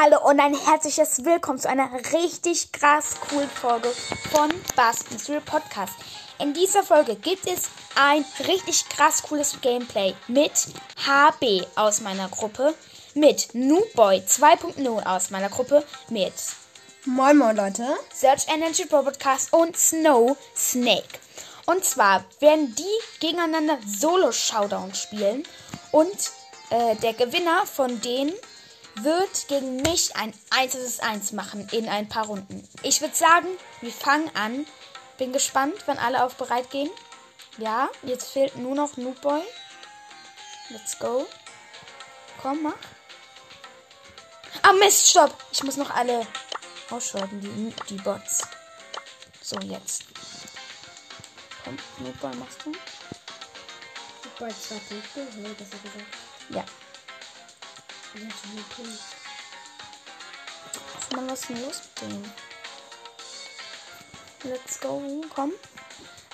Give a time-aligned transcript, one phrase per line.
[0.00, 3.88] Hallo und ein herzliches Willkommen zu einer richtig krass coolen Folge
[4.30, 5.94] von Bast Mystery Podcast.
[6.38, 10.52] In dieser Folge gibt es ein richtig krass cooles Gameplay mit
[11.04, 12.74] HB aus meiner Gruppe,
[13.14, 16.34] mit Noobboy 2.0 aus meiner Gruppe, mit
[17.04, 17.84] Moin Moin Leute.
[18.14, 21.18] Search Energy Pro Podcast und Snow Snake.
[21.66, 25.42] Und zwar werden die gegeneinander Solo-Showdown spielen
[25.90, 26.30] und
[26.70, 28.32] äh, der Gewinner von denen
[29.02, 32.68] wird gegen mich ein 1 vs 1 machen in ein paar Runden.
[32.82, 33.48] Ich würde sagen,
[33.80, 34.66] wir fangen an.
[35.18, 36.90] Bin gespannt, wenn alle auf bereit gehen.
[37.58, 39.42] Ja, jetzt fehlt nur noch Noobboy.
[40.70, 41.26] Let's go.
[42.40, 42.74] Komm, mach.
[44.62, 45.34] Ah, Mist, stopp.
[45.50, 46.26] Ich muss noch alle
[46.90, 48.42] ausschalten, die, die Bots.
[49.42, 50.04] So, jetzt.
[51.64, 52.72] Komm, Noobboy, machst du?
[54.38, 56.06] Bei zwei Punkte, nee, besser gesagt.
[56.50, 56.64] Ja.
[61.28, 62.32] Was ist denn los mit dem?
[64.44, 65.52] Let's go, komm.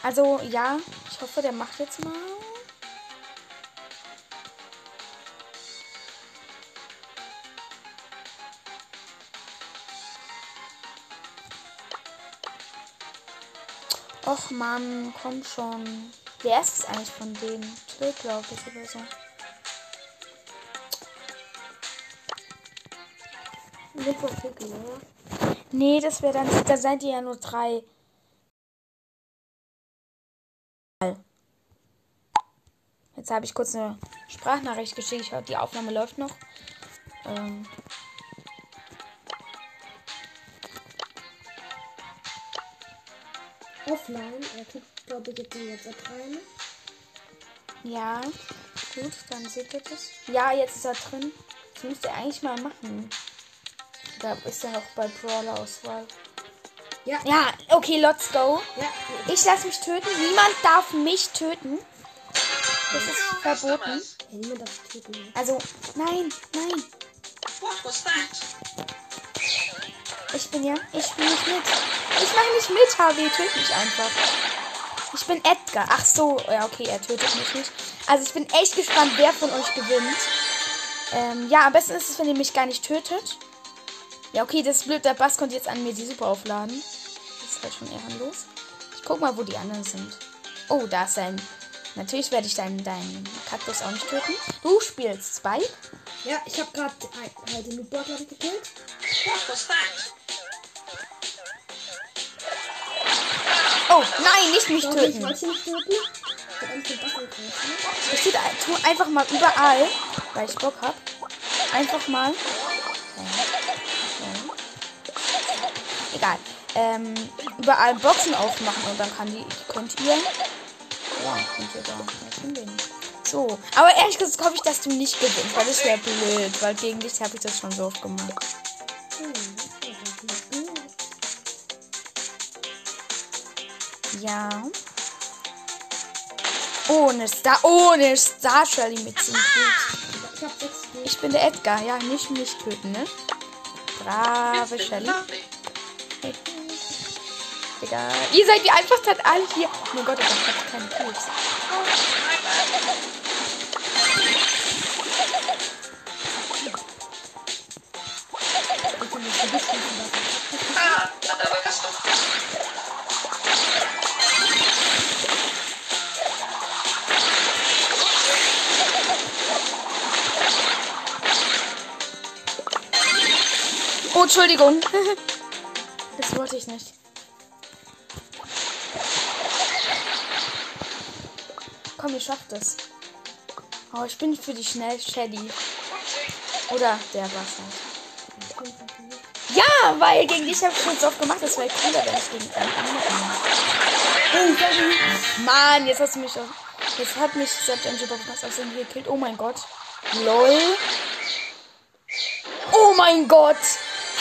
[0.03, 0.79] Also, ja,
[1.11, 2.13] ich hoffe, der macht jetzt mal.
[14.27, 16.13] Och Mann, komm schon.
[16.41, 17.79] Wer ist es eigentlich von denen?
[17.99, 18.99] Till, glaube ich, oder so.
[24.13, 25.01] Pickel, oder?
[25.73, 26.49] Nee, das wäre dann.
[26.67, 27.83] Da seid ihr ja nur drei.
[33.17, 35.23] Jetzt habe ich kurz eine Sprachnachricht geschickt.
[35.23, 36.31] Ich hoffe, die Aufnahme läuft noch.
[37.27, 37.67] Ähm,
[43.91, 44.43] Offline.
[44.57, 46.39] Er guckt, glaube ich, jetzt WhatsApp rein.
[47.85, 48.21] ja,
[48.95, 50.11] gut, dann seht ihr das.
[50.27, 51.33] Ja, jetzt ist er drin.
[51.75, 53.11] Das müsst ihr eigentlich mal machen.
[54.25, 56.07] Da ist er noch bei Brawler-Auswahl.
[57.05, 57.19] Ja.
[57.25, 58.59] Ja, okay, let's go.
[58.79, 58.87] Ja.
[59.31, 60.09] Ich lasse mich töten.
[60.19, 61.79] Niemand darf mich töten.
[62.95, 64.03] Das ist verboten.
[64.31, 65.13] Hey, niemand darf töten.
[65.13, 65.31] ne?
[65.35, 65.59] Also,
[65.97, 66.85] nein, nein.
[70.33, 70.75] Ich bin ja.
[70.95, 71.63] Ich spiele nicht mit.
[72.23, 73.29] Ich mache nicht mit, HW.
[73.29, 74.11] Töte mich einfach.
[75.13, 75.87] Ich bin Edgar.
[75.91, 76.41] Ach so.
[76.49, 77.73] Ja, okay, er tötet mich nicht.
[78.07, 80.17] Also, ich bin echt gespannt, wer von euch gewinnt.
[81.13, 83.37] Ähm, ja, am besten ist es, wenn ihr mich gar nicht tötet.
[84.35, 85.05] Ja, okay, das ist blöd.
[85.05, 86.83] Der Bass konnte jetzt an mir die Super aufladen.
[87.41, 88.47] Das ist halt schon ehrenlos.
[88.97, 90.13] Ich guck mal, wo die anderen sind.
[90.69, 91.41] Oh, da ist ein.
[91.95, 94.35] Natürlich werde ich deinen, deinen Kaktus auch nicht töten.
[94.63, 95.69] Du spielst Spike.
[96.25, 96.93] Ja, ich habe gerade
[97.53, 98.71] halt den Noobbot hab ich gekillt.
[99.25, 99.77] What was that?
[103.91, 105.23] Oh, nein, nicht mich Sorry, ich töten.
[105.23, 105.93] wollte nicht töten.
[108.13, 108.23] Ich
[108.65, 109.87] tu einfach mal überall,
[110.33, 110.95] weil ich Bock hab.
[111.73, 112.33] Einfach mal.
[116.25, 116.39] Egal.
[116.77, 117.15] Ähm,
[117.59, 120.15] überall Boxen aufmachen und dann kann die, könnt ihr.
[120.15, 122.77] Ja, könnt ihr da hinlegen.
[123.25, 123.59] So.
[123.77, 126.99] Aber ehrlich gesagt hoffe ich, dass du nicht gewinnst, weil das wäre blöd, weil gegen
[126.99, 128.33] dich habe ich das schon so oft gemacht.
[134.21, 134.49] Ja.
[136.89, 140.51] Ohne Star, ohne Star Shelly sechs Kills.
[141.05, 143.05] Ich bin der Edgar, ja, nicht mich töten, ne?
[144.03, 145.11] Brave Shelly.
[147.95, 148.11] Egal.
[148.33, 149.69] Ihr seid die einfachsten alle hier.
[149.69, 151.29] Oh mein Gott, ich hab keine Kills.
[159.01, 160.07] Ich bin nicht so bisschen von
[160.77, 161.91] another pistol.
[174.15, 174.81] Oh, Entschuldigung.
[176.17, 177.04] Das wollte ich nicht.
[182.05, 182.77] Komm, ihr schafft es.
[183.95, 185.51] Oh, ich bin für die schnell Shelly.
[186.69, 187.63] Oder der Wasser.
[189.55, 191.39] Ja, weil gegen dich habe ich schon so oft gemacht.
[191.41, 192.71] Das wäre cooler, wenn ich gegen einen.
[195.47, 196.43] Mann, jetzt hast du mich doch.
[196.99, 199.09] Jetzt hat mich selbst ein Super fast aus dem gekillt.
[199.09, 199.57] Oh mein Gott.
[200.25, 200.61] LOL.
[202.73, 203.57] Oh mein Gott.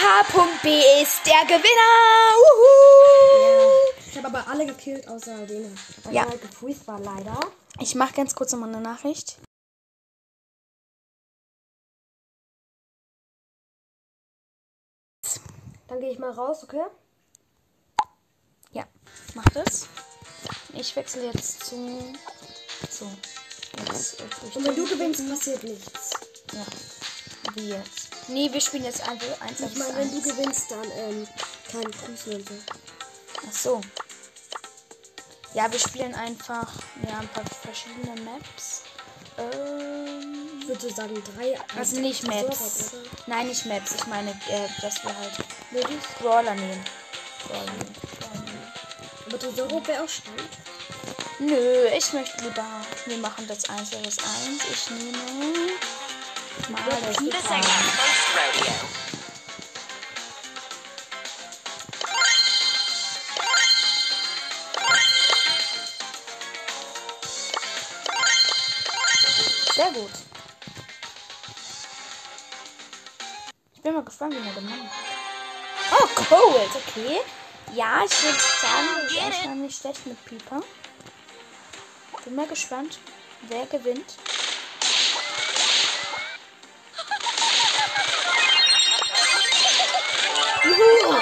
[0.02, 2.34] H.B ist der Gewinner.
[2.38, 3.63] Wuhu.
[4.14, 5.76] Ich habe aber alle gekillt, außer den.
[6.04, 6.26] Weil Ja.
[6.26, 7.40] er gefreezed war, leider.
[7.80, 9.40] Ich mache ganz kurz nochmal eine Nachricht.
[15.88, 16.84] Dann gehe ich mal raus, okay?
[18.72, 18.86] Ja,
[19.34, 19.88] mach das.
[20.74, 22.14] Ich wechsle jetzt zu.
[22.92, 23.12] So.
[23.88, 26.12] Jetzt, ich Und wenn du gewinnst, passiert nichts.
[26.52, 26.66] Ja.
[27.56, 28.10] Wie jetzt?
[28.28, 30.24] Nee, wir spielen jetzt einfach 1 Ich meine, wenn du 1.
[30.24, 31.28] gewinnst, dann ähm,
[31.72, 32.56] kein Grüßen und so.
[33.48, 33.82] Ach so.
[35.54, 36.68] Ja, wir spielen einfach
[37.08, 38.84] ja, ein paar verschiedene Maps.
[39.38, 41.58] Ähm, Ich würde sagen, drei.
[41.78, 42.94] also nicht so, Maps.
[42.94, 43.96] aber- Nein, nicht Maps.
[43.96, 45.34] Ich meine, äh, dass wir halt
[45.72, 46.00] Wirklich?
[46.20, 46.84] Brawler nehmen.
[47.48, 47.96] Brawler nehmen.
[48.20, 48.72] Brawler nehmen.
[49.28, 50.50] Aber Tresoro wäre auch spannend.
[51.40, 52.66] Nö, ich möchte lieber.
[53.06, 54.18] Wir machen das 1 vs 1.
[54.72, 55.18] Ich nehme
[56.70, 56.84] mal
[57.14, 57.44] This
[74.04, 74.90] mal gespannt, wie er hat.
[76.00, 77.20] Oh, Cold, okay.
[77.74, 80.62] Ja, ich würde sagen, das ist erstmal nicht schlecht mit Pieper.
[82.24, 83.00] Bin mal gespannt,
[83.44, 84.16] wer gewinnt.
[90.64, 91.16] Juhu!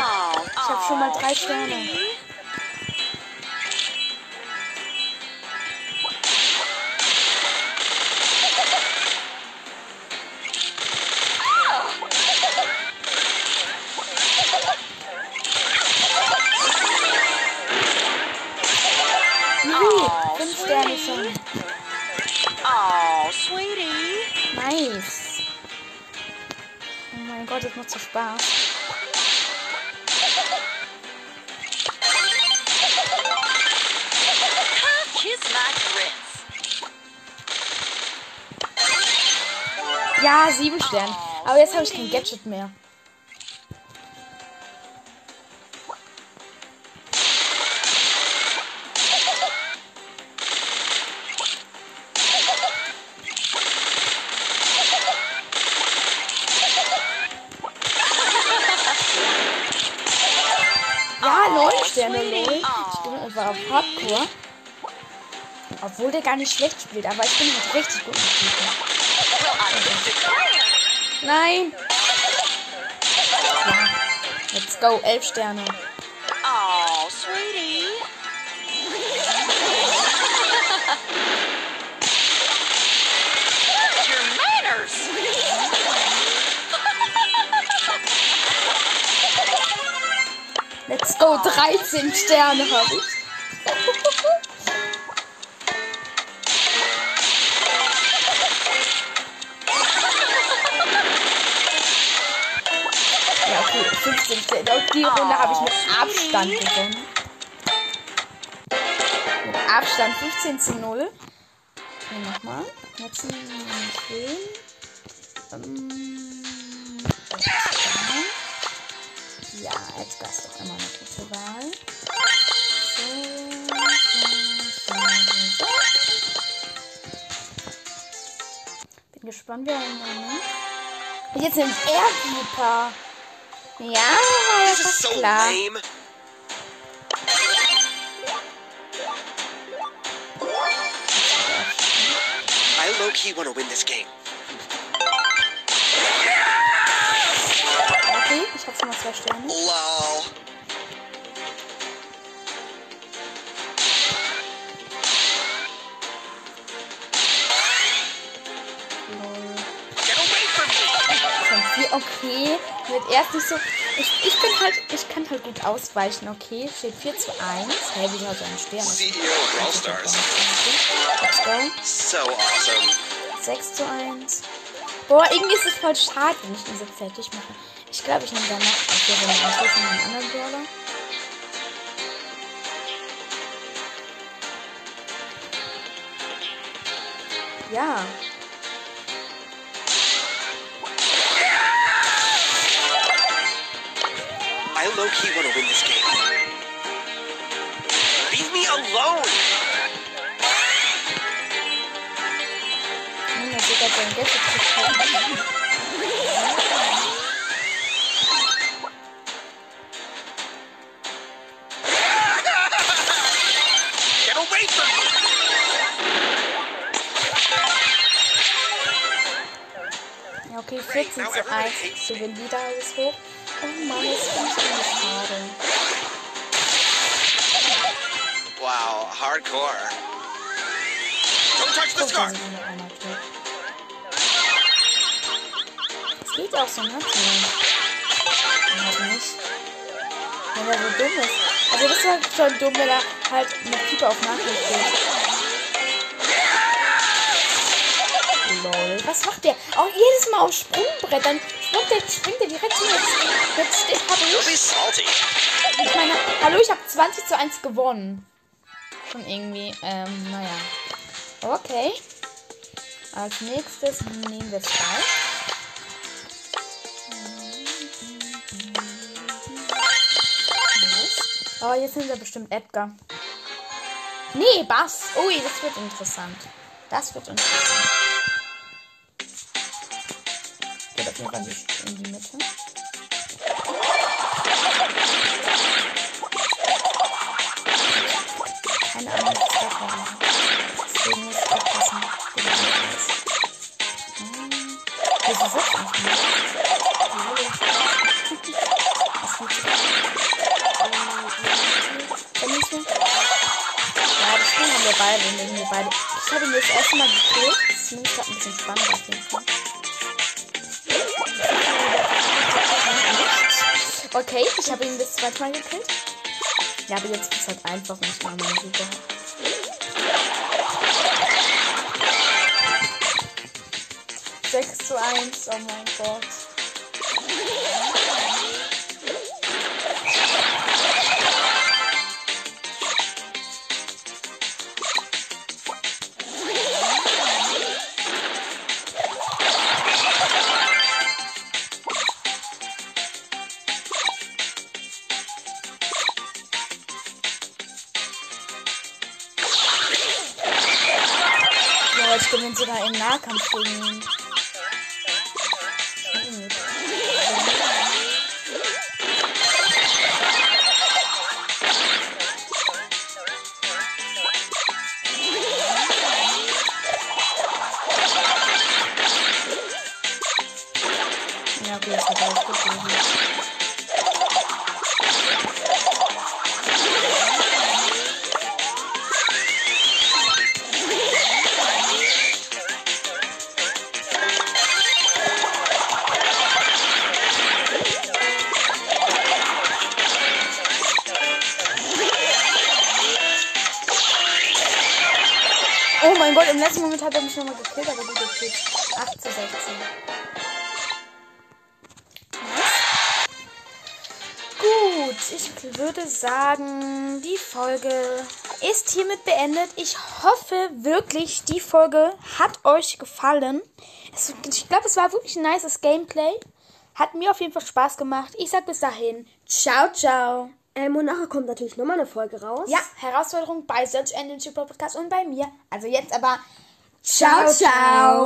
[0.51, 2.10] Ich habe schon mal drei Sterne.
[27.71, 28.41] Das macht so Spaß.
[40.23, 41.15] Ja, sieben Sterne.
[41.45, 42.69] Aber jetzt habe ich kein Gadget mehr.
[61.49, 62.61] Neun Sterne, lol.
[62.93, 64.27] Ich bin einfach auf Hardcore.
[65.81, 68.23] Obwohl der gar nicht schlecht spielt, aber ich bin halt richtig gut mit.
[71.23, 71.73] Nein!
[73.65, 73.89] Ja,
[74.53, 75.65] let's go, elf Sterne.
[91.43, 93.21] 13 Sterne habe ich.
[103.49, 104.71] Ja, okay, 15 Sterne.
[104.71, 106.97] Und die Runde habe ich mit Abstand gewonnen.
[109.45, 110.99] Mit Abstand 15 zu 0.
[111.01, 112.65] Okay, nochmal.
[112.97, 113.31] Jetzt den.
[115.53, 116.20] Ähm,
[119.61, 121.71] Ja, Edgar ist doch immer eine gute Wahl.
[122.97, 123.03] So,
[123.67, 123.75] so,
[124.87, 124.95] so,
[125.57, 125.65] so.
[129.13, 130.41] Bin gespannt, wer ihn nimmt.
[131.35, 132.91] Und jetzt nimmt er Pieper.
[133.79, 135.45] Ja, war ja This is fast so klar.
[135.51, 135.81] lame.
[142.79, 144.07] I low key want to win this game.
[147.87, 149.47] Okay, ich habe schon mal zwei Sterne.
[161.75, 162.57] Vier, okay.
[162.87, 163.55] Wird erst nicht so.
[163.97, 166.69] Ich, ich bin halt, ich kann halt gut ausweichen, okay.
[166.77, 167.67] Steht 4 zu 1.
[167.93, 168.85] Hä, wie hat einen Stern?
[168.85, 169.21] CEO.
[171.21, 171.51] Let's go.
[171.83, 172.93] So awesome.
[173.41, 174.41] 6 zu 1.
[175.07, 177.53] Boah, irgendwie ist es voll schade, wenn ich ihn so fertig mache.
[177.91, 180.65] Ich glaube, ich nehme danach auf der Runde einen Schuss von einem anderen Brawler.
[187.73, 188.05] Ja.
[194.75, 196.41] I low key want win this game.
[198.31, 199.60] Leave me alone!
[203.93, 205.61] Hm, jetzt wird er sein Gadget gekriegt.
[214.25, 215.03] Get away from me!
[220.51, 221.83] Ja, okay, 14 now zu everybody 1.
[221.83, 223.13] hates So will wieder alles hoch.
[223.63, 225.37] Oh Mann, jetzt bin ich irgendwie schade.
[228.59, 229.89] Wow, hardcore.
[231.57, 232.35] Don't touch the Guck,
[236.51, 236.91] sieht auch so, ne?
[236.91, 236.99] Ja.
[238.85, 239.27] Halt nicht.
[240.55, 241.29] Wenn er so dumm ist.
[241.71, 244.77] Also das war schon dumm, wenn er halt mit Pieper auf Nachricht geht.
[248.63, 248.99] Lol.
[249.05, 249.55] Was macht der?
[249.77, 252.87] Auch jedes Mal auf Sprungbrettern springt der, springt der direkt hin.
[253.57, 254.17] Jetzt, jetzt hab
[254.51, 254.59] ich.
[254.59, 255.05] salty.
[255.83, 258.25] Ich meine, hallo, ich habe 20 zu 1 gewonnen.
[259.09, 260.49] Schon irgendwie, ähm, naja.
[261.41, 261.93] Okay.
[263.13, 265.20] Als nächstes nehmen wir Spike.
[271.63, 272.89] Oh, jetzt sind wir bestimmt Edgar.
[274.33, 275.09] Nee, Bass.
[275.15, 276.37] Ui, das wird interessant.
[276.89, 277.89] Das wird interessant.
[280.95, 282.37] Geht auf jeden Fall nicht in die Mitte.
[288.93, 289.93] Keine Ahnung, was da kommt.
[290.95, 292.01] Deswegen muss ich aufpassen.
[292.35, 293.07] das weiß.
[294.17, 294.61] Hm.
[295.51, 296.23] Sitzt eigentlich nicht?
[296.69, 296.80] Hallo.
[304.61, 305.23] Spiel haben wir beide.
[305.27, 305.89] und nehmen wir beide.
[305.89, 307.57] Ich habe ihn das erste Mal gekillt.
[307.67, 309.43] Das ist gerade ein bisschen spannend auf jeden Fall.
[314.13, 315.87] Okay, ich habe ihn das zweite Mal gekillt.
[316.87, 318.87] Ja, aber jetzt ist halt einfach ich mache meine Suche.
[324.51, 326.27] Sechs zu eins, oh mein Gott.
[353.21, 354.20] 开心。
[396.61, 398.53] Letzten Moment hat er mich nochmal gekillt, aber gut, jetzt steht
[398.97, 399.47] 8 zu 16.
[404.59, 408.23] Gut, ich würde sagen, die Folge
[408.69, 409.69] ist hiermit beendet.
[409.75, 413.61] Ich hoffe wirklich, die Folge hat euch gefallen.
[414.13, 416.39] Es, ich glaube, es war wirklich ein nices Gameplay.
[416.93, 418.35] Hat mir auf jeden Fall Spaß gemacht.
[418.37, 420.51] Ich sag bis dahin, ciao, ciao.
[420.73, 422.69] Ähm, und nachher kommt natürlich nochmal eine Folge raus.
[422.69, 425.47] Ja, Herausforderung bei Search Engine Podcast und bei mir.
[425.69, 426.39] Also jetzt aber
[427.03, 428.19] Ciao, ciao.